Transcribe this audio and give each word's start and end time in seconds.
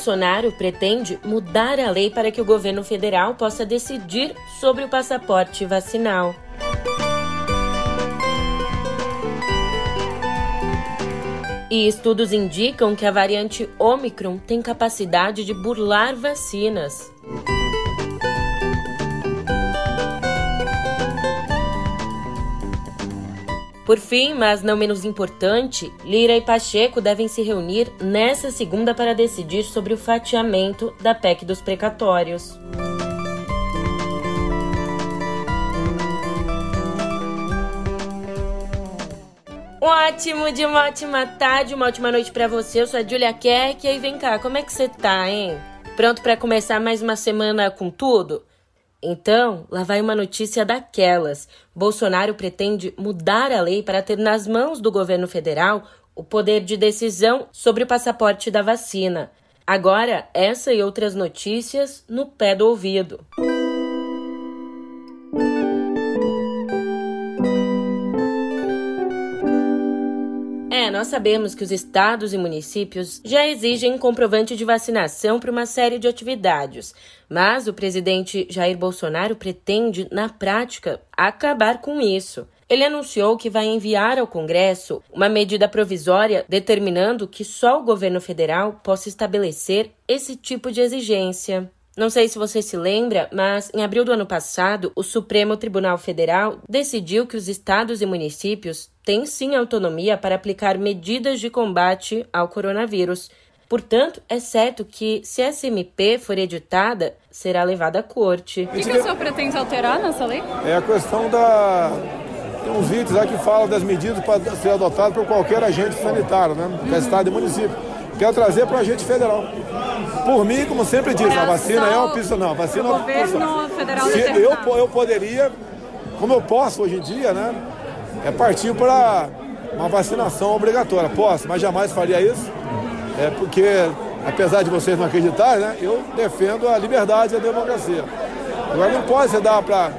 Bolsonaro 0.00 0.50
pretende 0.52 1.20
mudar 1.22 1.78
a 1.78 1.90
lei 1.90 2.08
para 2.08 2.30
que 2.30 2.40
o 2.40 2.44
governo 2.44 2.82
federal 2.82 3.34
possa 3.34 3.66
decidir 3.66 4.34
sobre 4.58 4.82
o 4.82 4.88
passaporte 4.88 5.66
vacinal. 5.66 6.34
E 11.70 11.86
estudos 11.86 12.32
indicam 12.32 12.96
que 12.96 13.04
a 13.04 13.10
variante 13.10 13.68
Omicron 13.78 14.38
tem 14.38 14.62
capacidade 14.62 15.44
de 15.44 15.52
burlar 15.52 16.14
vacinas. 16.16 17.12
Por 23.90 23.98
fim, 23.98 24.34
mas 24.34 24.62
não 24.62 24.76
menos 24.76 25.04
importante, 25.04 25.92
Lira 26.04 26.36
e 26.36 26.40
Pacheco 26.40 27.00
devem 27.00 27.26
se 27.26 27.42
reunir 27.42 27.90
nesta 28.00 28.52
segunda 28.52 28.94
para 28.94 29.16
decidir 29.16 29.64
sobre 29.64 29.92
o 29.92 29.98
fatiamento 29.98 30.94
da 31.00 31.12
PEC 31.12 31.44
dos 31.44 31.60
precatórios. 31.60 32.56
Um 39.82 39.86
ótimo 39.86 40.52
de 40.52 40.64
uma 40.64 40.86
ótima 40.86 41.26
tarde, 41.26 41.74
uma 41.74 41.86
ótima 41.86 42.12
noite 42.12 42.30
para 42.30 42.46
você. 42.46 42.82
Eu 42.82 42.86
sou 42.86 43.00
a 43.00 43.02
Julia 43.02 43.32
Kerk 43.32 43.84
e 43.84 43.90
aí 43.90 43.98
vem 43.98 44.18
cá, 44.18 44.38
como 44.38 44.56
é 44.56 44.62
que 44.62 44.72
você 44.72 44.88
tá, 44.88 45.28
hein? 45.28 45.58
Pronto 45.96 46.22
para 46.22 46.36
começar 46.36 46.78
mais 46.78 47.02
uma 47.02 47.16
semana 47.16 47.72
com 47.72 47.90
tudo? 47.90 48.44
Então, 49.02 49.66
lá 49.70 49.82
vai 49.82 50.00
uma 50.00 50.14
notícia 50.14 50.64
daquelas. 50.64 51.48
Bolsonaro 51.74 52.34
pretende 52.34 52.92
mudar 52.98 53.50
a 53.50 53.60
lei 53.60 53.82
para 53.82 54.02
ter 54.02 54.18
nas 54.18 54.46
mãos 54.46 54.80
do 54.80 54.92
governo 54.92 55.26
federal 55.26 55.84
o 56.14 56.22
poder 56.22 56.60
de 56.60 56.76
decisão 56.76 57.46
sobre 57.50 57.84
o 57.84 57.86
passaporte 57.86 58.50
da 58.50 58.60
vacina. 58.60 59.30
Agora, 59.66 60.28
essa 60.34 60.72
e 60.72 60.82
outras 60.82 61.14
notícias 61.14 62.04
no 62.08 62.26
pé 62.26 62.54
do 62.54 62.66
ouvido. 62.66 63.20
Nós 71.00 71.08
sabemos 71.08 71.54
que 71.54 71.64
os 71.64 71.72
estados 71.72 72.34
e 72.34 72.36
municípios 72.36 73.22
já 73.24 73.48
exigem 73.48 73.96
comprovante 73.96 74.54
de 74.54 74.66
vacinação 74.66 75.40
para 75.40 75.50
uma 75.50 75.64
série 75.64 75.98
de 75.98 76.06
atividades, 76.06 76.94
mas 77.26 77.66
o 77.66 77.72
presidente 77.72 78.46
Jair 78.50 78.76
Bolsonaro 78.76 79.34
pretende, 79.34 80.06
na 80.12 80.28
prática, 80.28 81.00
acabar 81.16 81.80
com 81.80 82.02
isso. 82.02 82.46
Ele 82.68 82.84
anunciou 82.84 83.38
que 83.38 83.48
vai 83.48 83.64
enviar 83.64 84.18
ao 84.18 84.26
Congresso 84.26 85.02
uma 85.10 85.26
medida 85.26 85.66
provisória 85.66 86.44
determinando 86.46 87.26
que 87.26 87.46
só 87.46 87.80
o 87.80 87.84
governo 87.84 88.20
federal 88.20 88.78
possa 88.84 89.08
estabelecer 89.08 89.92
esse 90.06 90.36
tipo 90.36 90.70
de 90.70 90.82
exigência. 90.82 91.72
Não 91.96 92.08
sei 92.08 92.28
se 92.28 92.38
você 92.38 92.62
se 92.62 92.76
lembra, 92.76 93.28
mas 93.32 93.70
em 93.74 93.82
abril 93.82 94.04
do 94.04 94.12
ano 94.12 94.24
passado, 94.24 94.92
o 94.94 95.02
Supremo 95.02 95.56
Tribunal 95.56 95.98
Federal 95.98 96.58
decidiu 96.68 97.26
que 97.26 97.36
os 97.36 97.48
estados 97.48 98.00
e 98.00 98.06
municípios 98.06 98.88
têm 99.04 99.26
sim 99.26 99.56
autonomia 99.56 100.16
para 100.16 100.36
aplicar 100.36 100.78
medidas 100.78 101.40
de 101.40 101.50
combate 101.50 102.24
ao 102.32 102.48
coronavírus. 102.48 103.28
Portanto, 103.68 104.22
é 104.28 104.38
certo 104.38 104.84
que, 104.84 105.20
se 105.24 105.42
essa 105.42 105.66
MP 105.66 106.18
for 106.18 106.38
editada, 106.38 107.14
será 107.30 107.64
levada 107.64 107.98
à 108.00 108.02
corte. 108.02 108.62
O 108.62 108.68
que, 108.68 108.82
que 108.82 108.98
o 108.98 109.02
senhor 109.02 109.16
pretende 109.16 109.56
alterar 109.56 110.00
nessa 110.00 110.26
lei? 110.26 110.42
É 110.64 110.76
a 110.76 110.82
questão 110.82 111.28
da. 111.28 111.90
Tem 112.62 112.72
uns 112.72 112.90
itens 112.90 113.10
lá 113.12 113.26
que 113.26 113.38
falam 113.38 113.68
das 113.68 113.82
medidas 113.82 114.24
para 114.24 114.40
ser 114.56 114.70
adotadas 114.70 115.14
por 115.14 115.26
qualquer 115.26 115.62
agente 115.62 115.94
sanitário, 115.96 116.54
né? 116.54 116.80
Que 116.88 116.94
é 116.94 116.98
estado 116.98 117.28
e 117.28 117.32
município. 117.32 117.89
Quero 118.20 118.34
trazer 118.34 118.66
para 118.66 118.76
o 118.76 118.80
agente 118.80 119.02
federal. 119.02 119.46
Por 120.26 120.44
mim, 120.44 120.66
como 120.66 120.84
sempre 120.84 121.14
diz, 121.14 121.34
a 121.34 121.46
vacina 121.46 121.86
é 121.86 121.96
uma 121.96 122.04
opção. 122.12 122.36
Não, 122.36 122.50
a 122.50 122.52
vacina 122.52 122.86
é 122.86 122.92
uma 122.92 123.00
opção. 123.00 123.68
federal 123.70 124.06
Se 124.08 124.18
eu, 124.18 124.76
eu 124.76 124.88
poderia, 124.88 125.50
como 126.18 126.34
eu 126.34 126.42
posso 126.42 126.82
hoje 126.82 126.96
em 126.96 127.00
dia, 127.00 127.32
né? 127.32 127.54
É 128.26 128.30
partir 128.30 128.74
para 128.74 129.30
uma 129.72 129.88
vacinação 129.88 130.54
obrigatória. 130.54 131.08
Posso, 131.08 131.48
mas 131.48 131.62
jamais 131.62 131.92
faria 131.92 132.20
isso. 132.20 132.46
É 133.18 133.30
porque, 133.30 133.64
apesar 134.26 134.64
de 134.64 134.68
vocês 134.68 134.98
não 134.98 135.06
acreditarem, 135.06 135.60
né? 135.60 135.78
Eu 135.80 136.02
defendo 136.14 136.68
a 136.68 136.76
liberdade 136.76 137.32
e 137.32 137.38
a 137.38 137.40
democracia. 137.40 138.04
Agora 138.70 138.92
não 138.92 139.02
pode 139.04 139.30
ser 139.30 139.40
dar 139.40 139.62
para 139.62 139.94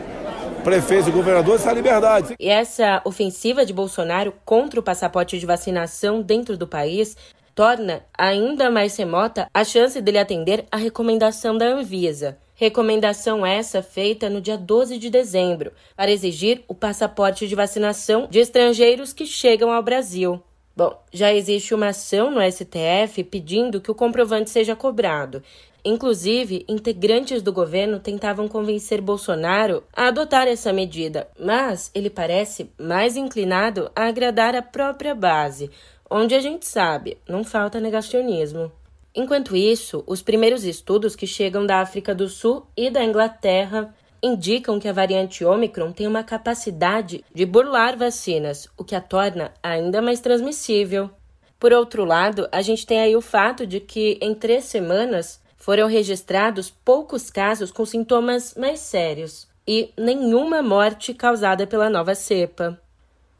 prefeitos 0.63 1.07
e 1.07 1.11
governadores 1.11 1.61
essa 1.61 1.73
liberdade. 1.73 2.35
E 2.39 2.47
essa 2.47 3.01
ofensiva 3.03 3.65
de 3.65 3.73
Bolsonaro 3.73 4.31
contra 4.45 4.79
o 4.79 4.83
passaporte 4.83 5.39
de 5.39 5.45
vacinação 5.47 6.21
dentro 6.21 6.55
do 6.55 6.67
país 6.67 7.17
torna 7.55 8.03
ainda 8.17 8.69
mais 8.69 8.95
remota 8.95 9.47
a 9.53 9.63
chance 9.63 9.99
dele 10.01 10.17
atender 10.17 10.65
a 10.71 10.77
recomendação 10.77 11.57
da 11.57 11.65
Anvisa. 11.65 12.37
Recomendação 12.55 13.45
essa 13.45 13.81
feita 13.81 14.29
no 14.29 14.39
dia 14.39 14.57
12 14.57 14.97
de 14.97 15.09
dezembro, 15.09 15.71
para 15.95 16.11
exigir 16.11 16.63
o 16.67 16.75
passaporte 16.75 17.47
de 17.47 17.55
vacinação 17.55 18.27
de 18.29 18.39
estrangeiros 18.39 19.13
que 19.13 19.25
chegam 19.25 19.71
ao 19.71 19.81
Brasil. 19.81 20.41
Bom, 20.75 20.95
já 21.11 21.33
existe 21.33 21.73
uma 21.73 21.87
ação 21.87 22.31
no 22.31 22.39
STF 22.41 23.23
pedindo 23.23 23.81
que 23.81 23.91
o 23.91 23.95
comprovante 23.95 24.49
seja 24.49 24.75
cobrado. 24.75 25.43
Inclusive, 25.83 26.63
integrantes 26.67 27.41
do 27.41 27.51
governo 27.51 27.99
tentavam 27.99 28.47
convencer 28.47 29.01
Bolsonaro 29.01 29.83
a 29.91 30.07
adotar 30.07 30.47
essa 30.47 30.71
medida, 30.71 31.27
mas 31.39 31.89
ele 31.95 32.09
parece 32.09 32.69
mais 32.79 33.17
inclinado 33.17 33.91
a 33.95 34.05
agradar 34.05 34.55
a 34.55 34.61
própria 34.61 35.15
base, 35.15 35.71
onde 36.11 36.35
a 36.35 36.41
gente 36.41 36.65
sabe, 36.67 37.17
não 37.25 37.41
falta 37.41 37.79
negacionismo. 37.79 38.69
Enquanto 39.15 39.55
isso, 39.55 40.03
os 40.05 40.21
primeiros 40.21 40.65
estudos 40.65 41.15
que 41.15 41.25
chegam 41.25 41.65
da 41.65 41.79
África 41.79 42.13
do 42.13 42.27
Sul 42.27 42.67
e 42.75 42.89
da 42.89 43.03
Inglaterra 43.03 43.95
indicam 44.21 44.77
que 44.77 44.89
a 44.89 44.93
variante 44.93 45.45
Omicron 45.45 45.93
tem 45.93 46.05
uma 46.05 46.23
capacidade 46.23 47.23
de 47.33 47.45
burlar 47.45 47.97
vacinas, 47.97 48.67
o 48.77 48.83
que 48.83 48.93
a 48.93 49.01
torna 49.01 49.53
ainda 49.63 50.01
mais 50.01 50.19
transmissível. 50.19 51.09
Por 51.57 51.71
outro 51.71 52.03
lado, 52.03 52.47
a 52.51 52.61
gente 52.61 52.85
tem 52.85 52.99
aí 52.99 53.15
o 53.15 53.21
fato 53.21 53.65
de 53.65 53.79
que 53.79 54.19
em 54.21 54.35
três 54.35 54.65
semanas 54.65 55.41
foram 55.55 55.87
registrados 55.87 56.69
poucos 56.69 57.29
casos 57.29 57.71
com 57.71 57.85
sintomas 57.85 58.53
mais 58.55 58.79
sérios 58.81 59.47
e 59.67 59.93
nenhuma 59.97 60.61
morte 60.61 61.13
causada 61.13 61.65
pela 61.65 61.89
nova 61.89 62.15
cepa. 62.15 62.79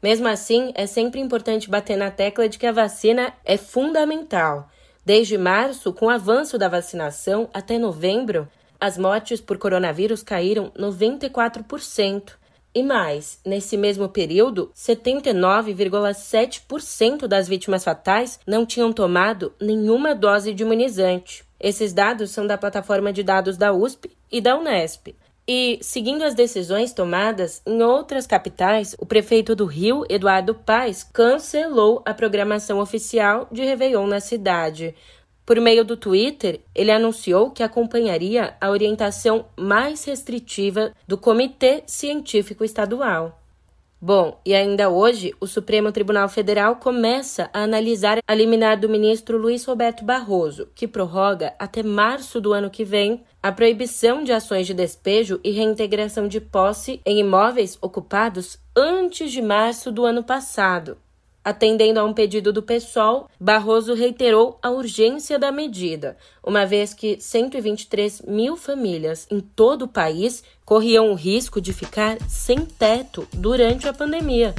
Mesmo 0.02 0.26
assim, 0.26 0.72
é 0.74 0.86
sempre 0.86 1.20
importante 1.20 1.70
bater 1.70 1.96
na 1.96 2.10
tecla 2.10 2.48
de 2.48 2.58
que 2.58 2.66
a 2.66 2.72
vacina 2.72 3.32
é 3.44 3.56
fundamental. 3.56 4.68
Desde 5.04 5.38
março, 5.38 5.92
com 5.92 6.06
o 6.06 6.10
avanço 6.10 6.58
da 6.58 6.68
vacinação, 6.68 7.48
até 7.54 7.78
novembro, 7.78 8.48
as 8.80 8.98
mortes 8.98 9.40
por 9.40 9.58
coronavírus 9.58 10.24
caíram 10.24 10.70
94%. 10.70 12.32
E 12.74 12.82
mais, 12.82 13.38
nesse 13.44 13.76
mesmo 13.76 14.08
período, 14.08 14.72
79,7% 14.74 17.28
das 17.28 17.46
vítimas 17.46 17.84
fatais 17.84 18.40
não 18.46 18.64
tinham 18.66 18.92
tomado 18.92 19.52
nenhuma 19.60 20.14
dose 20.14 20.54
de 20.54 20.62
imunizante. 20.62 21.44
Esses 21.60 21.92
dados 21.92 22.30
são 22.30 22.46
da 22.46 22.56
plataforma 22.58 23.12
de 23.12 23.22
dados 23.22 23.56
da 23.56 23.72
USP 23.72 24.10
e 24.30 24.40
da 24.40 24.56
Unesp. 24.56 25.14
E, 25.46 25.78
seguindo 25.82 26.22
as 26.22 26.34
decisões 26.34 26.92
tomadas 26.92 27.60
em 27.66 27.82
outras 27.82 28.26
capitais, 28.26 28.94
o 28.98 29.04
prefeito 29.04 29.56
do 29.56 29.66
Rio, 29.66 30.04
Eduardo 30.08 30.54
Paes, 30.54 31.02
cancelou 31.02 32.00
a 32.04 32.14
programação 32.14 32.78
oficial 32.78 33.48
de 33.50 33.62
Réveillon 33.64 34.06
na 34.06 34.20
cidade. 34.20 34.94
Por 35.44 35.60
meio 35.60 35.84
do 35.84 35.96
Twitter, 35.96 36.60
ele 36.72 36.92
anunciou 36.92 37.50
que 37.50 37.64
acompanharia 37.64 38.56
a 38.60 38.70
orientação 38.70 39.46
mais 39.58 40.04
restritiva 40.04 40.92
do 41.08 41.18
Comitê 41.18 41.82
Científico 41.86 42.64
Estadual. 42.64 43.41
Bom, 44.04 44.40
e 44.44 44.52
ainda 44.52 44.90
hoje, 44.90 45.32
o 45.40 45.46
Supremo 45.46 45.92
Tribunal 45.92 46.28
Federal 46.28 46.74
começa 46.74 47.48
a 47.52 47.60
analisar 47.62 48.18
a 48.26 48.34
liminar 48.34 48.76
do 48.76 48.88
ministro 48.88 49.38
Luiz 49.38 49.64
Roberto 49.64 50.04
Barroso, 50.04 50.68
que 50.74 50.88
prorroga 50.88 51.54
até 51.56 51.84
março 51.84 52.40
do 52.40 52.52
ano 52.52 52.68
que 52.68 52.84
vem 52.84 53.22
a 53.40 53.52
proibição 53.52 54.24
de 54.24 54.32
ações 54.32 54.66
de 54.66 54.74
despejo 54.74 55.38
e 55.44 55.52
reintegração 55.52 56.26
de 56.26 56.40
posse 56.40 57.00
em 57.06 57.20
imóveis 57.20 57.78
ocupados 57.80 58.58
antes 58.76 59.30
de 59.30 59.40
março 59.40 59.92
do 59.92 60.04
ano 60.04 60.24
passado. 60.24 60.98
Atendendo 61.44 61.98
a 61.98 62.04
um 62.04 62.12
pedido 62.12 62.52
do 62.52 62.62
PSOL, 62.62 63.28
Barroso 63.38 63.94
reiterou 63.94 64.58
a 64.62 64.70
urgência 64.70 65.40
da 65.40 65.50
medida, 65.50 66.16
uma 66.42 66.64
vez 66.64 66.94
que 66.94 67.20
123 67.20 68.22
mil 68.22 68.56
famílias 68.56 69.26
em 69.28 69.40
todo 69.40 69.82
o 69.82 69.88
país 69.88 70.44
corriam 70.64 71.10
o 71.10 71.14
risco 71.14 71.60
de 71.60 71.72
ficar 71.72 72.16
sem 72.28 72.64
teto 72.64 73.26
durante 73.32 73.88
a 73.88 73.92
pandemia. 73.92 74.54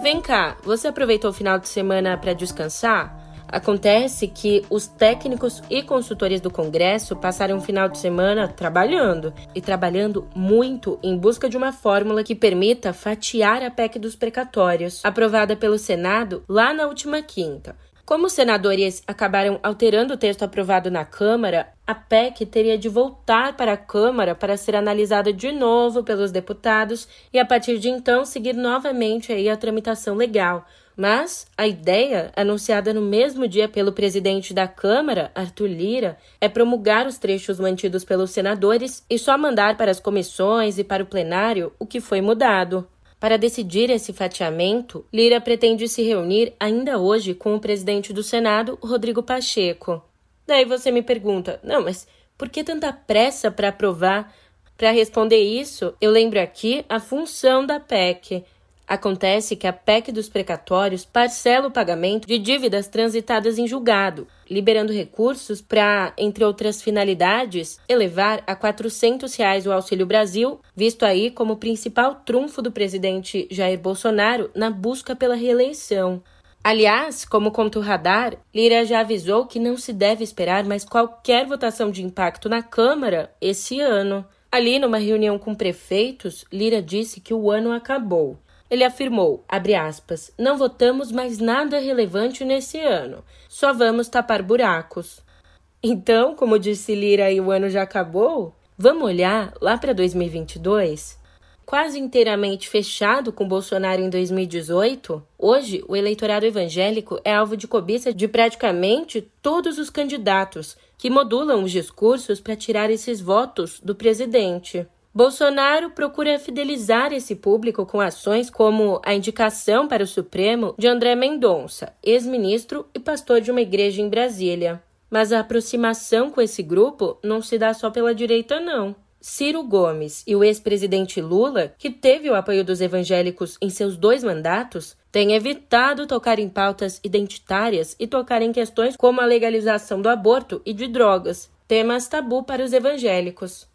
Vem 0.00 0.20
cá, 0.20 0.56
você 0.62 0.88
aproveitou 0.88 1.30
o 1.30 1.34
final 1.34 1.58
de 1.58 1.68
semana 1.68 2.16
para 2.16 2.32
descansar? 2.32 3.21
Acontece 3.52 4.28
que 4.28 4.64
os 4.70 4.86
técnicos 4.86 5.62
e 5.68 5.82
consultores 5.82 6.40
do 6.40 6.50
Congresso 6.50 7.14
passaram 7.14 7.58
um 7.58 7.60
final 7.60 7.86
de 7.86 7.98
semana 7.98 8.48
trabalhando 8.48 9.34
e 9.54 9.60
trabalhando 9.60 10.26
muito 10.34 10.98
em 11.02 11.18
busca 11.18 11.50
de 11.50 11.56
uma 11.58 11.70
fórmula 11.70 12.24
que 12.24 12.34
permita 12.34 12.94
fatiar 12.94 13.62
a 13.62 13.70
PEC 13.70 13.98
dos 13.98 14.16
precatórios, 14.16 15.04
aprovada 15.04 15.54
pelo 15.54 15.78
Senado 15.78 16.42
lá 16.48 16.72
na 16.72 16.86
última 16.86 17.20
quinta. 17.20 17.76
Como 18.06 18.26
os 18.26 18.32
senadores 18.32 19.02
acabaram 19.06 19.60
alterando 19.62 20.14
o 20.14 20.16
texto 20.16 20.42
aprovado 20.42 20.90
na 20.90 21.04
Câmara, 21.04 21.68
a 21.86 21.94
PEC 21.94 22.46
teria 22.46 22.78
de 22.78 22.88
voltar 22.88 23.54
para 23.54 23.74
a 23.74 23.76
Câmara 23.76 24.34
para 24.34 24.56
ser 24.56 24.74
analisada 24.74 25.30
de 25.30 25.52
novo 25.52 26.02
pelos 26.02 26.32
deputados 26.32 27.06
e, 27.30 27.38
a 27.38 27.44
partir 27.44 27.78
de 27.78 27.90
então, 27.90 28.24
seguir 28.24 28.54
novamente 28.54 29.30
aí 29.30 29.48
a 29.48 29.56
tramitação 29.56 30.16
legal. 30.16 30.66
Mas 30.96 31.46
a 31.56 31.66
ideia, 31.66 32.30
anunciada 32.36 32.92
no 32.92 33.00
mesmo 33.00 33.48
dia 33.48 33.68
pelo 33.68 33.92
presidente 33.92 34.52
da 34.52 34.68
Câmara, 34.68 35.30
Arthur 35.34 35.68
Lira, 35.68 36.18
é 36.40 36.48
promulgar 36.48 37.06
os 37.06 37.18
trechos 37.18 37.58
mantidos 37.58 38.04
pelos 38.04 38.30
senadores 38.30 39.04
e 39.08 39.18
só 39.18 39.38
mandar 39.38 39.76
para 39.76 39.90
as 39.90 40.00
comissões 40.00 40.78
e 40.78 40.84
para 40.84 41.02
o 41.02 41.06
plenário 41.06 41.72
o 41.78 41.86
que 41.86 42.00
foi 42.00 42.20
mudado. 42.20 42.86
Para 43.18 43.38
decidir 43.38 43.88
esse 43.88 44.12
fatiamento, 44.12 45.06
Lira 45.12 45.40
pretende 45.40 45.88
se 45.88 46.02
reunir 46.02 46.54
ainda 46.58 46.98
hoje 46.98 47.34
com 47.34 47.54
o 47.54 47.60
presidente 47.60 48.12
do 48.12 48.22
Senado, 48.22 48.78
Rodrigo 48.82 49.22
Pacheco. 49.22 50.02
Daí 50.46 50.64
você 50.64 50.90
me 50.90 51.02
pergunta: 51.02 51.60
não, 51.62 51.82
mas 51.82 52.06
por 52.36 52.48
que 52.48 52.64
tanta 52.64 52.92
pressa 52.92 53.50
para 53.50 53.68
aprovar? 53.68 54.34
Para 54.76 54.90
responder 54.90 55.40
isso, 55.40 55.94
eu 56.00 56.10
lembro 56.10 56.40
aqui 56.40 56.84
a 56.88 56.98
função 56.98 57.64
da 57.64 57.78
PEC, 57.78 58.44
Acontece 58.92 59.56
que 59.56 59.66
a 59.66 59.72
PEC 59.72 60.12
dos 60.12 60.28
precatórios 60.28 61.02
parcela 61.02 61.68
o 61.68 61.70
pagamento 61.70 62.28
de 62.28 62.36
dívidas 62.36 62.88
transitadas 62.88 63.56
em 63.56 63.66
julgado, 63.66 64.28
liberando 64.50 64.92
recursos 64.92 65.62
para, 65.62 66.12
entre 66.18 66.44
outras 66.44 66.82
finalidades, 66.82 67.80
elevar 67.88 68.42
a 68.46 68.54
400 68.54 69.34
reais 69.34 69.66
o 69.66 69.72
Auxílio 69.72 70.04
Brasil, 70.04 70.60
visto 70.76 71.06
aí 71.06 71.30
como 71.30 71.56
principal 71.56 72.16
trunfo 72.16 72.60
do 72.60 72.70
presidente 72.70 73.48
Jair 73.50 73.78
Bolsonaro 73.78 74.50
na 74.54 74.68
busca 74.68 75.16
pela 75.16 75.36
reeleição. 75.36 76.22
Aliás, 76.62 77.24
como 77.24 77.50
conta 77.50 77.78
o 77.78 77.82
radar, 77.82 78.36
Lira 78.54 78.84
já 78.84 79.00
avisou 79.00 79.46
que 79.46 79.58
não 79.58 79.78
se 79.78 79.94
deve 79.94 80.22
esperar 80.22 80.64
mais 80.64 80.84
qualquer 80.84 81.46
votação 81.46 81.90
de 81.90 82.04
impacto 82.04 82.46
na 82.46 82.62
Câmara 82.62 83.32
esse 83.40 83.80
ano. 83.80 84.22
Ali, 84.50 84.78
numa 84.78 84.98
reunião 84.98 85.38
com 85.38 85.54
prefeitos, 85.54 86.44
Lira 86.52 86.82
disse 86.82 87.22
que 87.22 87.32
o 87.32 87.50
ano 87.50 87.72
acabou 87.72 88.36
ele 88.72 88.84
afirmou, 88.84 89.44
aspas, 89.86 90.32
não 90.38 90.56
votamos 90.56 91.12
mais 91.12 91.36
nada 91.36 91.78
relevante 91.78 92.42
nesse 92.42 92.80
ano, 92.80 93.22
só 93.46 93.70
vamos 93.70 94.08
tapar 94.08 94.42
buracos. 94.42 95.20
Então, 95.82 96.34
como 96.34 96.58
disse 96.58 96.94
Lira 96.94 97.30
e 97.30 97.38
o 97.38 97.50
ano 97.50 97.68
já 97.68 97.82
acabou, 97.82 98.54
vamos 98.78 99.04
olhar 99.04 99.52
lá 99.60 99.76
para 99.76 99.92
2022? 99.92 101.20
Quase 101.66 101.98
inteiramente 101.98 102.66
fechado 102.66 103.30
com 103.30 103.46
Bolsonaro 103.46 104.00
em 104.00 104.08
2018, 104.08 105.22
hoje 105.38 105.84
o 105.86 105.94
eleitorado 105.94 106.46
evangélico 106.46 107.20
é 107.26 107.34
alvo 107.34 107.58
de 107.58 107.68
cobiça 107.68 108.10
de 108.10 108.26
praticamente 108.26 109.30
todos 109.42 109.76
os 109.76 109.90
candidatos, 109.90 110.78
que 110.96 111.10
modulam 111.10 111.62
os 111.62 111.72
discursos 111.72 112.40
para 112.40 112.56
tirar 112.56 112.90
esses 112.90 113.20
votos 113.20 113.80
do 113.80 113.94
presidente. 113.94 114.86
Bolsonaro 115.14 115.90
procura 115.90 116.38
fidelizar 116.38 117.12
esse 117.12 117.36
público 117.36 117.84
com 117.84 118.00
ações 118.00 118.48
como 118.48 118.98
a 119.04 119.12
indicação 119.12 119.86
para 119.86 120.02
o 120.02 120.06
Supremo 120.06 120.74
de 120.78 120.88
André 120.88 121.14
Mendonça, 121.14 121.92
ex-ministro 122.02 122.86
e 122.94 122.98
pastor 122.98 123.42
de 123.42 123.50
uma 123.50 123.60
igreja 123.60 124.00
em 124.00 124.08
Brasília. 124.08 124.82
Mas 125.10 125.30
a 125.30 125.40
aproximação 125.40 126.30
com 126.30 126.40
esse 126.40 126.62
grupo 126.62 127.18
não 127.22 127.42
se 127.42 127.58
dá 127.58 127.74
só 127.74 127.90
pela 127.90 128.14
direita, 128.14 128.58
não. 128.58 128.96
Ciro 129.20 129.62
Gomes 129.62 130.24
e 130.26 130.34
o 130.34 130.42
ex-presidente 130.42 131.20
Lula, 131.20 131.74
que 131.76 131.90
teve 131.90 132.30
o 132.30 132.34
apoio 132.34 132.64
dos 132.64 132.80
evangélicos 132.80 133.58
em 133.60 133.68
seus 133.68 133.98
dois 133.98 134.24
mandatos, 134.24 134.96
têm 135.12 135.34
evitado 135.34 136.06
tocar 136.06 136.38
em 136.38 136.48
pautas 136.48 136.98
identitárias 137.04 137.94
e 138.00 138.06
tocar 138.06 138.40
em 138.40 138.50
questões 138.50 138.96
como 138.96 139.20
a 139.20 139.26
legalização 139.26 140.00
do 140.00 140.08
aborto 140.08 140.62
e 140.64 140.72
de 140.72 140.88
drogas, 140.88 141.50
temas 141.68 142.08
tabu 142.08 142.42
para 142.42 142.64
os 142.64 142.72
evangélicos. 142.72 143.70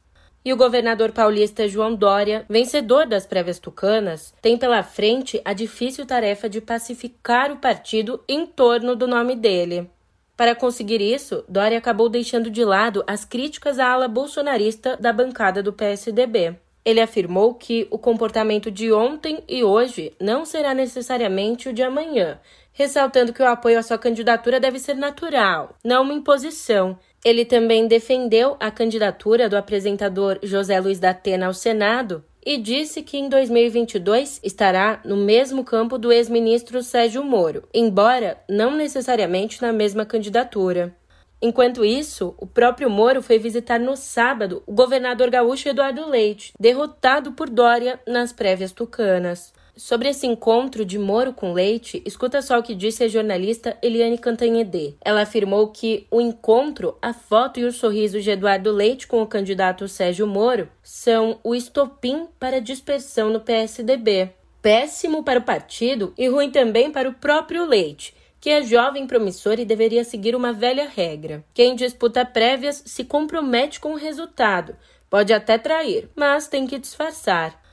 E 0.48 0.54
o 0.54 0.56
governador 0.56 1.12
paulista 1.12 1.68
João 1.68 1.94
Dória, 1.94 2.46
vencedor 2.48 3.06
das 3.06 3.26
prévias 3.26 3.60
tucanas, 3.60 4.34
tem 4.42 4.58
pela 4.58 4.82
frente 4.82 5.42
a 5.44 5.52
difícil 5.52 6.06
tarefa 6.06 6.48
de 6.48 6.62
pacificar 6.62 7.52
o 7.52 7.58
partido 7.58 8.24
em 8.30 8.46
torno 8.46 8.96
do 8.96 9.06
nome 9.06 9.36
dele. 9.36 9.90
Para 10.38 10.56
conseguir 10.56 11.02
isso, 11.02 11.44
Dória 11.50 11.78
acabou 11.78 12.08
deixando 12.08 12.50
de 12.50 12.64
lado 12.64 13.04
as 13.06 13.26
críticas 13.26 13.78
à 13.78 13.92
ala 13.92 14.08
bolsonarista 14.08 14.96
da 14.96 15.12
bancada 15.12 15.62
do 15.62 15.74
PSDB. 15.74 16.56
Ele 16.86 17.02
afirmou 17.02 17.54
que 17.54 17.86
o 17.92 17.98
comportamento 17.98 18.72
de 18.72 18.94
ontem 18.94 19.44
e 19.50 19.66
hoje 19.66 20.14
não 20.18 20.46
será 20.46 20.74
necessariamente 20.74 21.68
o 21.68 21.74
de 21.74 21.84
amanhã, 21.84 22.40
ressaltando 22.72 23.34
que 23.34 23.44
o 23.44 23.48
apoio 23.48 23.78
à 23.80 23.84
sua 23.84 23.98
candidatura 23.98 24.62
deve 24.62 24.80
ser 24.80 24.94
natural, 24.94 25.76
não 25.84 26.04
uma 26.04 26.14
imposição, 26.14 26.98
ele 27.24 27.46
também 27.46 27.88
defendeu 27.88 28.56
a 28.60 28.72
candidatura 28.72 29.50
do 29.50 29.58
apresentador 29.58 30.40
José 30.44 30.80
Luiz 30.80 31.00
da 31.00 31.10
Atena 31.10 31.48
ao 31.48 31.54
Senado 31.54 32.24
e 32.46 32.58
disse 32.58 33.02
que 33.02 33.18
em 33.18 33.28
2022 33.28 34.40
estará 34.42 35.02
no 35.04 35.18
mesmo 35.18 35.66
campo 35.66 35.98
do 35.98 36.12
ex-ministro 36.12 36.82
Sérgio 36.82 37.24
Moro, 37.24 37.68
embora 37.74 38.38
não 38.50 38.76
necessariamente 38.76 39.62
na 39.62 39.74
mesma 39.74 40.06
candidatura. 40.06 40.96
Enquanto 41.42 41.86
isso, 41.86 42.34
o 42.38 42.48
próprio 42.48 42.90
Moro 42.90 43.22
foi 43.22 43.38
visitar 43.38 43.80
no 43.80 43.96
sábado 43.96 44.64
o 44.66 44.74
governador 44.74 45.30
gaúcho 45.30 45.70
Eduardo 45.70 46.10
Leite, 46.10 46.54
derrotado 46.60 47.34
por 47.34 47.50
Dória 47.50 48.00
nas 48.08 48.32
prévias 48.32 48.72
tucanas. 48.72 49.54
Sobre 49.78 50.10
esse 50.10 50.26
encontro 50.26 50.84
de 50.84 50.98
Moro 50.98 51.32
com 51.32 51.54
Leite, 51.54 52.02
escuta 52.04 52.42
só 52.42 52.58
o 52.58 52.64
que 52.64 52.74
disse 52.74 53.04
a 53.04 53.08
jornalista 53.08 53.78
Eliane 53.80 54.18
Cantanhede. 54.18 54.98
Ela 55.06 55.22
afirmou 55.22 55.68
que 55.68 56.08
o 56.10 56.20
encontro, 56.20 56.98
a 57.00 57.14
foto 57.14 57.60
e 57.60 57.64
o 57.64 57.72
sorriso 57.72 58.20
de 58.20 58.32
Eduardo 58.32 58.72
Leite 58.72 59.06
com 59.06 59.22
o 59.22 59.28
candidato 59.28 59.88
Sérgio 59.88 60.26
Moro 60.26 60.68
são 60.82 61.40
o 61.44 61.54
estopim 61.54 62.28
para 62.40 62.58
a 62.58 62.60
dispersão 62.60 63.30
no 63.30 63.40
PSDB. 63.40 64.32
Péssimo 64.64 65.24
para 65.24 65.40
o 65.40 65.44
partido 65.44 66.12
e 66.18 66.28
ruim 66.28 66.50
também 66.50 66.92
para 66.92 67.08
o 67.08 67.14
próprio 67.14 67.64
Leite, 67.64 68.16
que 68.42 68.50
é 68.50 68.64
jovem 68.64 69.06
promissor 69.06 69.60
e 69.60 69.66
deveria 69.66 70.04
seguir 70.04 70.36
uma 70.36 70.52
velha 70.52 70.90
regra. 70.90 71.46
Quem 71.54 71.76
disputa 71.76 72.26
prévias 72.26 72.82
se 72.84 73.04
compromete 73.04 73.80
com 73.80 73.94
o 73.94 73.98
resultado. 73.98 74.76
Pode 75.08 75.32
até 75.32 75.56
trair, 75.60 76.10
mas 76.16 76.48
tem 76.48 76.66
que 76.66 76.80
disfarçar. 76.80 77.67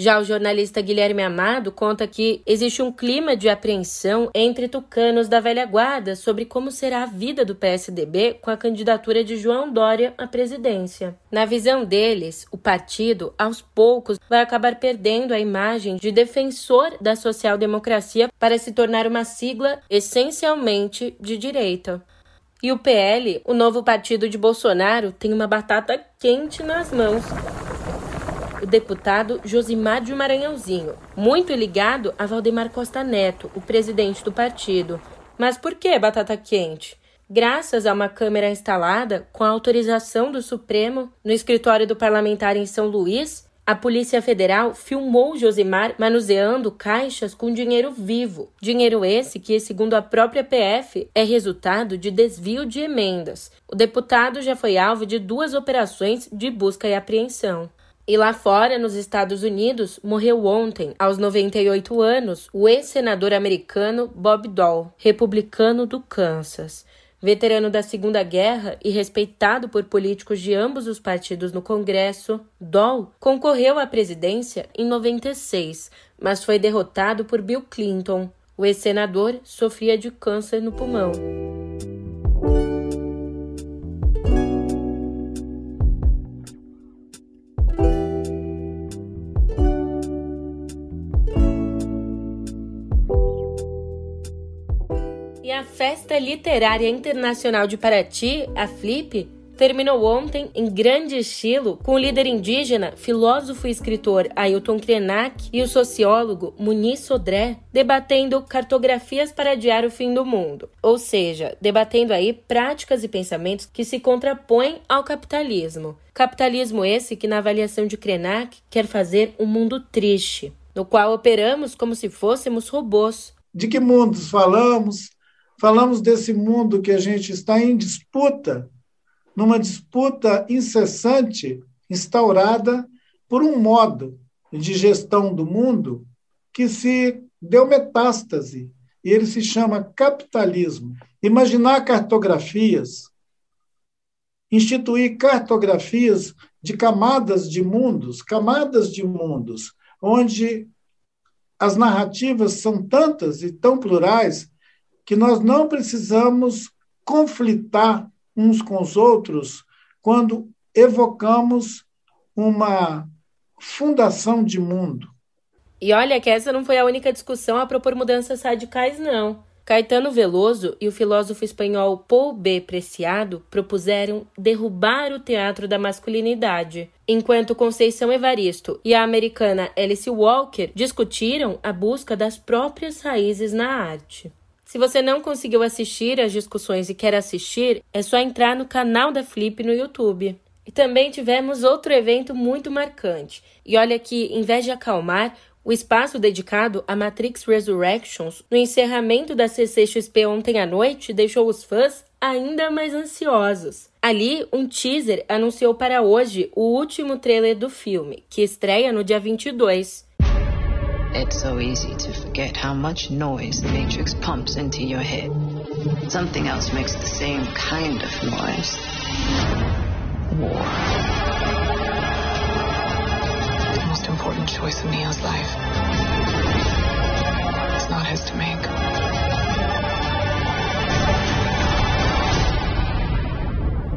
Já 0.00 0.18
o 0.18 0.24
jornalista 0.24 0.80
Guilherme 0.80 1.22
Amado 1.22 1.70
conta 1.70 2.06
que 2.06 2.40
existe 2.46 2.80
um 2.80 2.90
clima 2.90 3.36
de 3.36 3.50
apreensão 3.50 4.30
entre 4.34 4.66
tucanos 4.66 5.28
da 5.28 5.40
velha 5.40 5.66
guarda 5.66 6.16
sobre 6.16 6.46
como 6.46 6.70
será 6.70 7.02
a 7.02 7.06
vida 7.06 7.44
do 7.44 7.54
PSDB 7.54 8.38
com 8.40 8.50
a 8.50 8.56
candidatura 8.56 9.22
de 9.22 9.36
João 9.36 9.70
Dória 9.70 10.14
à 10.16 10.26
presidência. 10.26 11.14
Na 11.30 11.44
visão 11.44 11.84
deles, 11.84 12.46
o 12.50 12.56
partido, 12.56 13.34
aos 13.36 13.60
poucos, 13.60 14.18
vai 14.26 14.40
acabar 14.40 14.76
perdendo 14.76 15.34
a 15.34 15.38
imagem 15.38 15.96
de 15.96 16.10
defensor 16.10 16.96
da 16.98 17.14
social-democracia 17.14 18.30
para 18.38 18.56
se 18.56 18.72
tornar 18.72 19.06
uma 19.06 19.26
sigla 19.26 19.80
essencialmente 19.90 21.14
de 21.20 21.36
direita. 21.36 22.02
E 22.62 22.72
o 22.72 22.78
PL, 22.78 23.42
o 23.44 23.52
novo 23.52 23.82
partido 23.82 24.30
de 24.30 24.38
Bolsonaro, 24.38 25.12
tem 25.12 25.30
uma 25.30 25.46
batata 25.46 26.00
quente 26.18 26.62
nas 26.62 26.90
mãos 26.90 27.22
deputado 28.70 29.40
Josimar 29.44 30.00
de 30.00 30.14
Maranhãozinho, 30.14 30.94
muito 31.16 31.52
ligado 31.52 32.14
a 32.16 32.24
Valdemar 32.24 32.70
Costa 32.70 33.02
Neto, 33.02 33.50
o 33.54 33.60
presidente 33.60 34.22
do 34.22 34.32
partido. 34.32 35.00
Mas 35.36 35.58
por 35.58 35.74
que 35.74 35.98
batata 35.98 36.36
quente? 36.36 36.96
Graças 37.28 37.84
a 37.84 37.92
uma 37.92 38.08
câmera 38.08 38.48
instalada 38.48 39.28
com 39.32 39.42
a 39.42 39.48
autorização 39.48 40.30
do 40.30 40.40
Supremo 40.40 41.12
no 41.24 41.32
escritório 41.32 41.86
do 41.86 41.96
parlamentar 41.96 42.56
em 42.56 42.64
São 42.64 42.86
Luís, 42.86 43.48
a 43.66 43.74
Polícia 43.74 44.20
Federal 44.22 44.74
filmou 44.74 45.36
Josimar 45.36 45.94
manuseando 45.98 46.72
caixas 46.72 47.34
com 47.34 47.52
dinheiro 47.52 47.92
vivo. 47.92 48.52
Dinheiro 48.60 49.04
esse 49.04 49.38
que, 49.38 49.60
segundo 49.60 49.94
a 49.94 50.02
própria 50.02 50.42
PF, 50.42 51.08
é 51.14 51.22
resultado 51.22 51.96
de 51.98 52.10
desvio 52.10 52.66
de 52.66 52.80
emendas. 52.80 53.50
O 53.68 53.76
deputado 53.76 54.42
já 54.42 54.56
foi 54.56 54.76
alvo 54.76 55.06
de 55.06 55.18
duas 55.18 55.54
operações 55.54 56.28
de 56.32 56.50
busca 56.50 56.88
e 56.88 56.94
apreensão. 56.94 57.70
E 58.10 58.16
lá 58.16 58.32
fora, 58.32 58.76
nos 58.76 58.94
Estados 58.96 59.44
Unidos, 59.44 60.00
morreu 60.02 60.44
ontem, 60.44 60.96
aos 60.98 61.16
98 61.16 62.02
anos, 62.02 62.48
o 62.52 62.68
ex-senador 62.68 63.32
americano 63.32 64.10
Bob 64.12 64.48
Dole, 64.48 64.88
republicano 64.96 65.86
do 65.86 66.00
Kansas. 66.00 66.84
Veterano 67.22 67.70
da 67.70 67.84
Segunda 67.84 68.20
Guerra 68.24 68.76
e 68.82 68.90
respeitado 68.90 69.68
por 69.68 69.84
políticos 69.84 70.40
de 70.40 70.52
ambos 70.52 70.88
os 70.88 70.98
partidos 70.98 71.52
no 71.52 71.62
Congresso, 71.62 72.40
Dole 72.60 73.06
concorreu 73.20 73.78
à 73.78 73.86
presidência 73.86 74.68
em 74.76 74.84
96, 74.84 75.88
mas 76.20 76.42
foi 76.42 76.58
derrotado 76.58 77.24
por 77.24 77.40
Bill 77.40 77.62
Clinton. 77.62 78.28
O 78.56 78.66
ex-senador 78.66 79.38
sofria 79.44 79.96
de 79.96 80.10
câncer 80.10 80.60
no 80.60 80.72
pulmão. 80.72 81.12
Literária 96.18 96.88
Internacional 96.88 97.66
de 97.66 97.76
Paraty, 97.76 98.48
a 98.56 98.66
FLIP, 98.66 99.28
terminou 99.60 100.02
ontem 100.04 100.50
em 100.54 100.70
grande 100.70 101.18
estilo 101.18 101.78
com 101.82 101.92
o 101.92 101.98
líder 101.98 102.24
indígena, 102.24 102.94
filósofo 102.96 103.66
e 103.66 103.70
escritor 103.70 104.26
Ailton 104.34 104.80
Krenak 104.80 105.50
e 105.52 105.60
o 105.60 105.68
sociólogo 105.68 106.54
Muniz 106.58 107.00
Sodré 107.00 107.58
debatendo 107.70 108.40
cartografias 108.40 109.30
para 109.30 109.52
adiar 109.52 109.84
o 109.84 109.90
fim 109.90 110.14
do 110.14 110.24
mundo, 110.24 110.70
ou 110.82 110.96
seja, 110.96 111.54
debatendo 111.60 112.14
aí 112.14 112.32
práticas 112.32 113.04
e 113.04 113.08
pensamentos 113.08 113.66
que 113.66 113.84
se 113.84 114.00
contrapõem 114.00 114.80
ao 114.88 115.04
capitalismo. 115.04 115.94
Capitalismo 116.14 116.82
esse 116.82 117.14
que 117.14 117.28
na 117.28 117.36
avaliação 117.36 117.86
de 117.86 117.98
Krenak 117.98 118.56
quer 118.70 118.86
fazer 118.86 119.34
um 119.38 119.44
mundo 119.44 119.78
triste, 119.78 120.54
no 120.74 120.86
qual 120.86 121.12
operamos 121.12 121.74
como 121.74 121.94
se 121.94 122.08
fôssemos 122.08 122.70
robôs. 122.70 123.34
De 123.54 123.68
que 123.68 123.78
mundos 123.78 124.30
falamos? 124.30 125.10
Falamos 125.60 126.00
desse 126.00 126.32
mundo 126.32 126.80
que 126.80 126.90
a 126.90 126.98
gente 126.98 127.32
está 127.32 127.60
em 127.60 127.76
disputa 127.76 128.70
numa 129.36 129.58
disputa 129.58 130.46
incessante 130.48 131.62
instaurada 131.90 132.88
por 133.28 133.42
um 133.42 133.58
modo 133.58 134.18
de 134.50 134.72
gestão 134.72 135.34
do 135.34 135.44
mundo 135.44 136.06
que 136.50 136.66
se 136.66 137.22
deu 137.40 137.66
metástase, 137.66 138.72
e 139.04 139.10
ele 139.10 139.26
se 139.26 139.42
chama 139.42 139.84
capitalismo. 139.84 140.96
Imaginar 141.22 141.84
cartografias, 141.84 143.10
instituir 144.50 145.18
cartografias 145.18 146.34
de 146.62 146.74
camadas 146.74 147.50
de 147.50 147.62
mundos, 147.62 148.22
camadas 148.22 148.90
de 148.90 149.04
mundos, 149.04 149.74
onde 150.00 150.66
as 151.58 151.76
narrativas 151.76 152.54
são 152.54 152.82
tantas 152.82 153.42
e 153.42 153.52
tão 153.52 153.78
plurais 153.78 154.49
que 155.10 155.16
nós 155.16 155.40
não 155.40 155.66
precisamos 155.66 156.70
conflitar 157.04 158.08
uns 158.36 158.62
com 158.62 158.80
os 158.80 158.96
outros 158.96 159.64
quando 160.00 160.48
evocamos 160.72 161.84
uma 162.36 163.08
fundação 163.60 164.44
de 164.44 164.60
mundo. 164.60 165.08
E 165.80 165.92
olha 165.92 166.20
que 166.20 166.30
essa 166.30 166.52
não 166.52 166.64
foi 166.64 166.78
a 166.78 166.84
única 166.84 167.12
discussão 167.12 167.56
a 167.56 167.66
propor 167.66 167.96
mudanças 167.96 168.42
radicais, 168.42 169.00
não. 169.00 169.42
Caetano 169.64 170.12
Veloso 170.12 170.76
e 170.80 170.86
o 170.86 170.92
filósofo 170.92 171.44
espanhol 171.44 171.98
Paul 171.98 172.32
B. 172.32 172.60
Preciado 172.60 173.44
propuseram 173.50 174.24
derrubar 174.38 175.10
o 175.10 175.18
teatro 175.18 175.66
da 175.66 175.76
masculinidade, 175.76 176.88
enquanto 177.08 177.56
Conceição 177.56 178.12
Evaristo 178.12 178.80
e 178.84 178.94
a 178.94 179.02
americana 179.02 179.72
Alice 179.76 180.08
Walker 180.08 180.70
discutiram 180.72 181.58
a 181.64 181.72
busca 181.72 182.16
das 182.16 182.38
próprias 182.38 183.00
raízes 183.00 183.52
na 183.52 183.66
arte. 183.68 184.32
Se 184.70 184.78
você 184.78 185.02
não 185.02 185.20
conseguiu 185.20 185.64
assistir 185.64 186.20
às 186.20 186.30
discussões 186.30 186.88
e 186.88 186.94
quer 186.94 187.12
assistir, 187.12 187.82
é 187.92 188.02
só 188.02 188.18
entrar 188.18 188.54
no 188.54 188.64
canal 188.64 189.10
da 189.10 189.24
Flip 189.24 189.64
no 189.64 189.72
YouTube. 189.72 190.38
E 190.64 190.70
também 190.70 191.10
tivemos 191.10 191.64
outro 191.64 191.92
evento 191.92 192.36
muito 192.36 192.70
marcante. 192.70 193.42
E 193.66 193.76
olha 193.76 193.98
que, 193.98 194.26
em 194.26 194.42
vez 194.42 194.64
de 194.64 194.70
acalmar, 194.70 195.36
o 195.64 195.72
espaço 195.72 196.20
dedicado 196.20 196.84
a 196.86 196.94
Matrix 196.94 197.42
Resurrections 197.42 198.44
no 198.48 198.56
encerramento 198.56 199.34
da 199.34 199.48
CCXP 199.48 200.24
ontem 200.26 200.60
à 200.60 200.66
noite 200.66 201.12
deixou 201.12 201.48
os 201.48 201.64
fãs 201.64 202.04
ainda 202.20 202.70
mais 202.70 202.94
ansiosos. 202.94 203.88
Ali, 204.00 204.46
um 204.52 204.68
teaser 204.68 205.24
anunciou 205.28 205.74
para 205.74 206.00
hoje 206.00 206.48
o 206.54 206.62
último 206.62 207.18
trailer 207.18 207.56
do 207.56 207.68
filme, 207.68 208.22
que 208.30 208.40
estreia 208.40 208.92
no 208.92 209.02
dia 209.02 209.18
22. 209.18 210.08
It's 211.12 211.40
so 211.40 211.58
easy 211.58 211.96
to 211.96 212.12
forget 212.12 212.56
how 212.56 212.72
much 212.72 213.10
noise 213.10 213.60
the 213.60 213.68
Matrix 213.68 214.14
pumps 214.14 214.54
into 214.54 214.84
your 214.84 215.00
head. 215.00 215.28
Something 216.08 216.46
else 216.46 216.72
makes 216.72 216.94
the 216.94 217.04
same 217.04 217.44
kind 217.46 218.00
of 218.00 218.12
noise. 218.22 218.76
War. 220.38 220.62
The 223.74 223.84
most 223.88 224.06
important 224.06 224.48
choice 224.48 224.84
in 224.84 224.90
Neo's 224.92 225.20
life. 225.22 225.50
It's 227.74 227.90
not 227.90 228.06
his 228.06 228.22
to 228.26 228.36
make. 228.36 228.68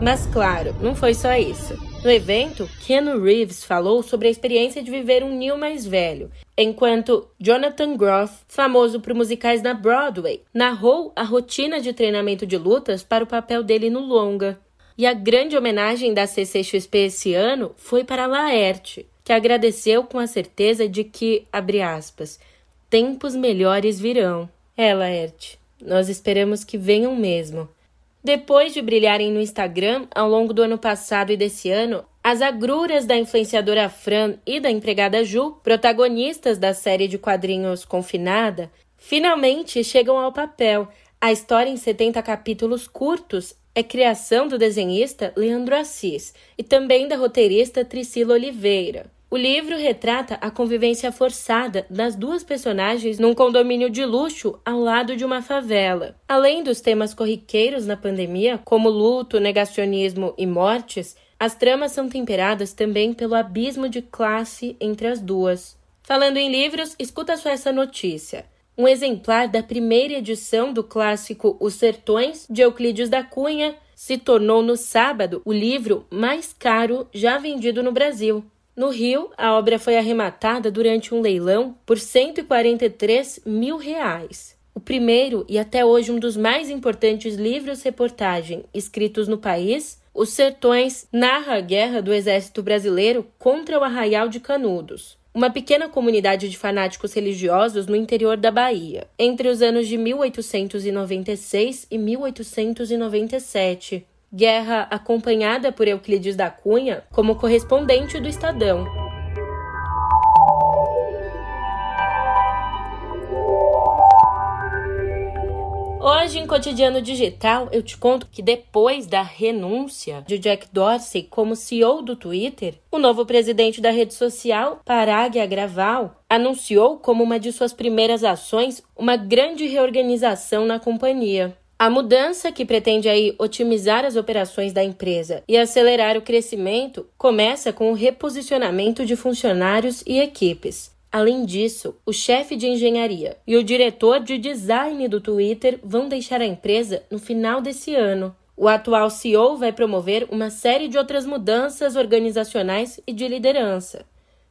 Mas 0.02 0.26
claro, 0.34 0.76
não 0.82 0.96
foi 0.96 1.14
só 1.14 1.34
isso. 1.36 1.93
No 2.04 2.12
evento, 2.12 2.70
Keanu 2.86 3.24
Reeves 3.24 3.64
falou 3.64 4.04
sobre 4.04 4.28
a 4.28 4.32
experiência 4.32 4.84
de 4.84 4.92
viver 4.92 5.24
um 5.24 5.34
Neil 5.34 5.58
mais 5.58 5.86
velho, 5.86 6.30
enquanto 6.58 7.30
Jonathan 7.40 7.96
Groff, 7.96 8.42
famoso 8.46 9.00
por 9.00 9.14
musicais 9.14 9.62
na 9.62 9.74
Broadway, 9.74 10.42
narrou 10.54 11.14
a 11.16 11.24
rotina 11.24 11.80
de 11.80 11.94
treinamento 11.94 12.46
de 12.46 12.58
lutas 12.58 13.04
para 13.04 13.24
o 13.24 13.28
papel 13.28 13.64
dele 13.64 13.90
no 13.90 14.02
longa. 14.02 14.60
E 14.98 15.06
a 15.06 15.14
grande 15.14 15.56
homenagem 15.56 16.14
da 16.14 16.28
CCXP 16.28 17.06
esse 17.06 17.34
ano 17.34 17.74
foi 17.78 18.04
para 18.04 18.28
Laerte, 18.28 19.08
que 19.24 19.32
agradeceu 19.32 20.04
com 20.04 20.20
a 20.20 20.28
certeza 20.28 20.90
de 20.90 21.06
que, 21.06 21.48
abre 21.54 21.82
aspas, 21.82 22.38
tempos 22.90 23.34
melhores 23.34 23.98
virão. 23.98 24.50
É, 24.76 24.94
Laerte, 24.94 25.58
nós 25.82 26.10
esperamos 26.10 26.66
que 26.66 26.78
venham 26.78 27.16
mesmo. 27.16 27.70
Depois 28.24 28.74
de 28.74 28.82
brilharem 28.82 29.34
no 29.34 29.42
Instagram 29.42 30.08
ao 30.16 30.30
longo 30.30 30.54
do 30.54 30.62
ano 30.62 30.78
passado 30.78 31.34
e 31.34 31.38
desse 31.38 31.70
ano, 31.70 32.06
as 32.24 32.42
agruras 32.42 33.06
da 33.06 33.18
influenciadora 33.18 33.90
Fran 33.90 34.36
e 34.48 34.62
da 34.62 34.72
empregada 34.72 35.26
Ju, 35.26 35.58
protagonistas 35.62 36.58
da 36.58 36.74
série 36.74 37.10
de 37.10 37.18
quadrinhos 37.18 37.84
Confinada, 37.84 38.72
finalmente 38.96 39.84
chegam 39.84 40.18
ao 40.18 40.32
papel. 40.32 40.88
A 41.20 41.34
história 41.34 41.70
em 41.70 41.76
70 41.76 42.24
capítulos 42.24 42.88
curtos 42.88 43.56
é 43.76 43.84
criação 43.84 44.48
do 44.48 44.58
desenhista 44.58 45.34
Leandro 45.36 45.76
Assis 45.76 46.34
e 46.58 46.64
também 46.64 47.10
da 47.10 47.18
roteirista 47.18 47.84
Tricila 47.84 48.36
Oliveira. 48.36 49.12
O 49.34 49.36
livro 49.36 49.76
retrata 49.76 50.36
a 50.36 50.52
convivência 50.52 51.12
forçada 51.12 51.88
das 51.90 52.16
duas 52.16 52.44
personagens 52.44 53.18
num 53.18 53.34
condomínio 53.34 53.90
de 53.90 54.06
luxo 54.06 54.60
ao 54.64 54.80
lado 54.80 55.16
de 55.16 55.26
uma 55.26 55.42
favela. 55.42 56.16
Além 56.28 56.62
dos 56.62 56.82
temas 56.82 57.16
corriqueiros 57.16 57.88
na 57.88 57.98
pandemia, 57.98 58.60
como 58.64 58.90
luto, 58.90 59.40
negacionismo 59.40 60.36
e 60.38 60.46
mortes, 60.46 61.18
as 61.40 61.56
tramas 61.56 61.94
são 61.94 62.08
temperadas 62.08 62.74
também 62.74 63.12
pelo 63.12 63.34
abismo 63.34 63.90
de 63.90 64.04
classe 64.04 64.78
entre 64.80 65.08
as 65.08 65.20
duas. 65.20 65.76
Falando 66.04 66.38
em 66.38 66.52
livros, 66.52 66.96
escuta 67.00 67.36
só 67.36 67.50
essa 67.50 67.72
notícia. 67.72 68.46
Um 68.78 68.88
exemplar 68.88 69.48
da 69.48 69.64
primeira 69.64 70.14
edição 70.14 70.72
do 70.72 70.84
clássico 70.84 71.58
Os 71.60 71.74
Sertões, 71.74 72.46
de 72.48 72.62
Euclides 72.62 73.10
da 73.10 73.24
Cunha, 73.24 73.74
se 73.96 74.16
tornou 74.16 74.62
no 74.62 74.78
sábado 74.78 75.42
o 75.44 75.52
livro 75.52 76.06
mais 76.12 76.54
caro 76.54 77.08
já 77.12 77.40
vendido 77.40 77.82
no 77.82 77.92
Brasil. 77.92 78.46
No 78.76 78.90
Rio, 78.90 79.30
a 79.38 79.54
obra 79.54 79.78
foi 79.78 79.98
arrematada 79.98 80.72
durante 80.72 81.14
um 81.14 81.22
leilão 81.22 81.78
por 81.86 82.00
143 82.00 83.42
mil 83.46 83.78
reais. 83.78 84.58
O 84.74 84.80
primeiro 84.80 85.46
e 85.48 85.60
até 85.60 85.86
hoje 85.86 86.12
um 86.12 86.18
dos 86.18 86.36
mais 86.36 86.72
importantes 86.72 87.36
livros-reportagem 87.36 88.66
escritos 88.74 89.28
no 89.28 89.38
país, 89.38 90.02
Os 90.12 90.30
Sertões 90.30 91.08
narra 91.12 91.58
a 91.58 91.62
guerra 91.62 92.02
do 92.02 92.12
exército 92.12 92.64
brasileiro 92.64 93.28
contra 93.38 93.80
o 93.80 93.84
Arraial 93.84 94.28
de 94.28 94.40
Canudos, 94.40 95.20
uma 95.32 95.52
pequena 95.52 95.88
comunidade 95.88 96.50
de 96.50 96.58
fanáticos 96.58 97.14
religiosos 97.14 97.86
no 97.86 97.96
interior 97.96 98.38
da 98.38 98.50
Bahia, 98.50 99.06
entre 99.20 99.50
os 99.50 99.62
anos 99.62 99.88
de 99.88 99.98
1896 99.98 101.86
e 101.92 101.98
1897 102.00 104.04
guerra 104.34 104.88
acompanhada 104.90 105.72
por 105.72 105.88
Euclides 105.88 106.36
da 106.36 106.50
Cunha 106.50 107.04
como 107.12 107.36
correspondente 107.36 108.20
do 108.20 108.28
Estadão. 108.28 108.84
Hoje, 116.02 116.40
em 116.40 116.48
Cotidiano 116.48 117.02
Digital, 117.02 117.70
eu 117.72 117.82
te 117.82 117.96
conto 117.96 118.28
que 118.30 118.42
depois 118.42 119.06
da 119.06 119.22
renúncia 119.22 120.22
de 120.28 120.38
Jack 120.38 120.68
Dorsey 120.74 121.24
como 121.24 121.56
CEO 121.56 122.02
do 122.02 122.16
Twitter, 122.16 122.76
o 122.92 122.98
novo 122.98 123.26
presidente 123.26 123.80
da 123.80 123.90
rede 123.90 124.14
social, 124.14 124.82
Parag 124.84 125.40
Agraval, 125.40 126.22
anunciou 126.30 126.98
como 126.98 127.24
uma 127.24 127.40
de 127.40 127.54
suas 127.54 127.72
primeiras 127.72 128.24
ações 128.24 128.84
uma 128.98 129.16
grande 129.16 129.66
reorganização 129.68 130.66
na 130.66 130.80
companhia. 130.80 131.56
A 131.84 131.90
mudança, 131.90 132.50
que 132.50 132.64
pretende 132.64 133.10
aí 133.10 133.36
otimizar 133.38 134.06
as 134.06 134.16
operações 134.16 134.72
da 134.72 134.82
empresa 134.82 135.44
e 135.46 135.58
acelerar 135.58 136.16
o 136.16 136.22
crescimento, 136.22 137.06
começa 137.18 137.74
com 137.74 137.92
o 137.92 137.94
reposicionamento 137.94 139.06
de 139.06 139.18
funcionários 139.18 140.02
e 140.08 140.18
equipes. 140.18 140.96
Além 141.12 141.44
disso, 141.44 141.94
o 142.06 142.14
chefe 142.14 142.56
de 142.56 142.68
engenharia 142.68 143.36
e 143.46 143.58
o 143.58 143.64
diretor 143.66 144.22
de 144.22 144.38
design 144.38 145.10
do 145.10 145.20
Twitter 145.20 145.78
vão 145.84 146.08
deixar 146.08 146.40
a 146.40 146.46
empresa 146.46 147.04
no 147.12 147.20
final 147.20 147.60
desse 147.60 147.94
ano. 147.94 148.34
O 148.56 148.70
atual 148.70 149.10
CEO 149.10 149.58
vai 149.58 149.74
promover 149.74 150.26
uma 150.32 150.50
série 150.50 150.88
de 150.88 150.98
outras 150.98 151.26
mudanças 151.26 151.98
organizacionais 151.98 152.98
e 153.06 153.12
de 153.12 153.28
liderança. 153.28 154.06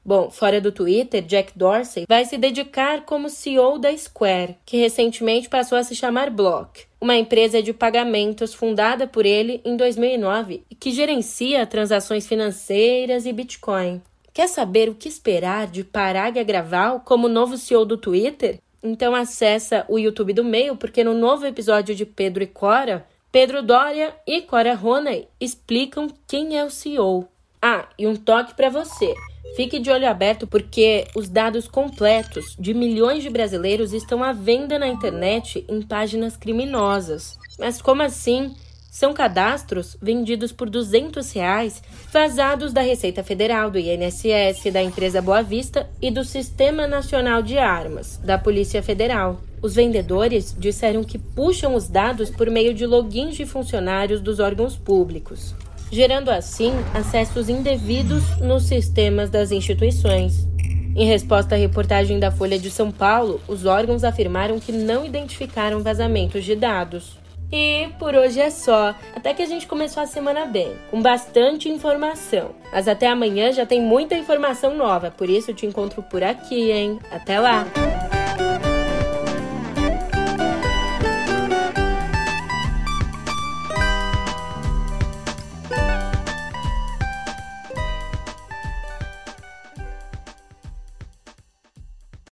Bom, 0.05 0.31
fora 0.31 0.61
do 0.61 0.73
Twitter, 0.73 1.23
Jack 1.23 1.53
Dorsey 1.57 2.07
vai 2.09 2.25
se 2.25 2.37
dedicar 2.37 3.05
como 3.05 3.31
CEO 3.31 3.79
da 3.79 3.97
Square, 3.97 4.57
que 4.67 4.77
recentemente 4.77 5.49
passou 5.49 5.79
a 5.79 5.85
se 5.85 5.95
chamar 5.95 6.29
Block, 6.29 6.87
uma 7.01 7.17
empresa 7.17 7.63
de 7.63 7.73
pagamentos 7.73 8.53
fundada 8.53 9.07
por 9.07 9.25
ele 9.25 9.61
em 9.65 9.77
2009 9.77 10.65
e 10.69 10.75
que 10.75 10.91
gerencia 10.91 11.65
transações 11.67 12.27
financeiras 12.27 13.27
e 13.27 13.33
Bitcoin. 13.33 14.03
Quer 14.35 14.49
saber 14.49 14.89
o 14.89 14.95
que 14.95 15.09
esperar 15.09 15.69
de 15.69 15.85
Parag 15.85 16.37
Agraval 16.37 17.01
como 17.01 17.29
novo 17.29 17.57
CEO 17.57 17.85
do 17.85 17.97
Twitter? 17.97 18.59
Então 18.83 19.15
acessa 19.15 19.85
o 19.89 19.99
YouTube 19.99 20.33
do 20.33 20.43
Meio, 20.43 20.75
porque 20.75 21.05
no 21.05 21.15
novo 21.15 21.47
episódio 21.47 21.95
de 21.95 22.05
Pedro 22.05 22.43
e 22.43 22.49
Cora, 22.49 23.07
Pedro 23.31 23.63
Doria 23.63 24.13
e 24.27 24.43
Cora 24.43 24.75
Roney 24.75 25.29
explicam 25.41 26.09
quem 26.27 26.59
é 26.59 26.65
o 26.65 26.71
CEO. 26.71 27.29
Ah, 27.61 27.89
e 27.97 28.07
um 28.09 28.17
toque 28.17 28.55
para 28.55 28.69
você. 28.69 29.15
Fique 29.55 29.79
de 29.79 29.91
olho 29.91 30.09
aberto 30.09 30.47
porque 30.47 31.07
os 31.15 31.29
dados 31.29 31.69
completos 31.69 32.57
de 32.59 32.73
milhões 32.73 33.23
de 33.23 33.29
brasileiros 33.29 33.93
estão 33.93 34.25
à 34.25 34.33
venda 34.33 34.79
na 34.79 34.89
internet 34.89 35.65
em 35.69 35.83
páginas 35.83 36.37
criminosas. 36.37 37.39
Mas 37.59 37.83
como 37.83 38.03
assim? 38.03 38.55
São 38.91 39.13
cadastros 39.13 39.97
vendidos 40.01 40.53
por 40.53 40.69
200 40.69 41.33
reais, 41.33 41.83
vazados 42.11 42.73
da 42.73 42.83
Receita 42.83 43.23
Federal, 43.23 43.71
do 43.71 43.79
INSS, 43.79 44.71
da 44.73 44.83
empresa 44.83 45.23
Boa 45.23 45.43
Vista 45.43 45.89
e 46.01 46.11
do 46.11 46.25
Sistema 46.25 46.87
Nacional 46.87 47.43
de 47.43 47.59
Armas, 47.59 48.19
da 48.19 48.39
Polícia 48.39 48.83
Federal. 48.83 49.41
Os 49.63 49.75
vendedores 49.75 50.55
disseram 50.59 51.05
que 51.05 51.19
puxam 51.19 51.75
os 51.75 51.89
dados 51.89 52.31
por 52.31 52.51
meio 52.51 52.75
de 52.75 52.87
logins 52.87 53.35
de 53.35 53.47
funcionários 53.47 54.21
dos 54.21 54.41
órgãos 54.41 54.77
públicos 54.77 55.55
gerando 55.93 56.31
assim 56.31 56.73
acessos 56.95 57.51
indevidos 57.51 58.41
nos 58.41 58.65
sistemas 58.65 59.29
das 59.29 59.53
instituições. 59.53 60.49
Em 60.97 61.07
resposta 61.07 61.55
à 61.55 61.59
reportagem 61.59 62.19
da 62.19 62.31
Folha 62.31 62.59
de 62.59 62.71
São 62.71 62.91
Paulo, 62.91 63.41
os 63.47 63.67
órgãos 63.67 64.03
afirmaram 64.03 64.59
que 64.59 64.73
não 64.73 65.05
identificaram 65.05 65.83
vazamentos 65.83 66.45
de 66.45 66.57
dados. 66.57 67.19
E 67.53 67.89
por 67.99 68.15
hoje 68.15 68.41
é 68.41 68.49
só. 68.49 68.95
Até 69.15 69.35
que 69.35 69.43
a 69.43 69.47
gente 69.47 69.67
começou 69.67 70.03
a 70.03 70.07
semana 70.07 70.47
bem, 70.47 70.73
com 70.91 71.03
bastante 71.03 71.69
informação. 71.69 72.53
Mas 72.73 72.89
até 72.89 73.09
amanhã 73.09 73.53
já 73.53 73.67
tem 73.67 73.81
muita 73.81 74.15
informação 74.15 74.75
nova, 74.75 75.11
por 75.11 75.29
isso 75.29 75.53
te 75.53 75.67
encontro 75.67 76.03
por 76.03 76.23
aqui, 76.23 76.71
hein? 76.71 76.99
Até 77.11 77.39
lá! 77.39 77.67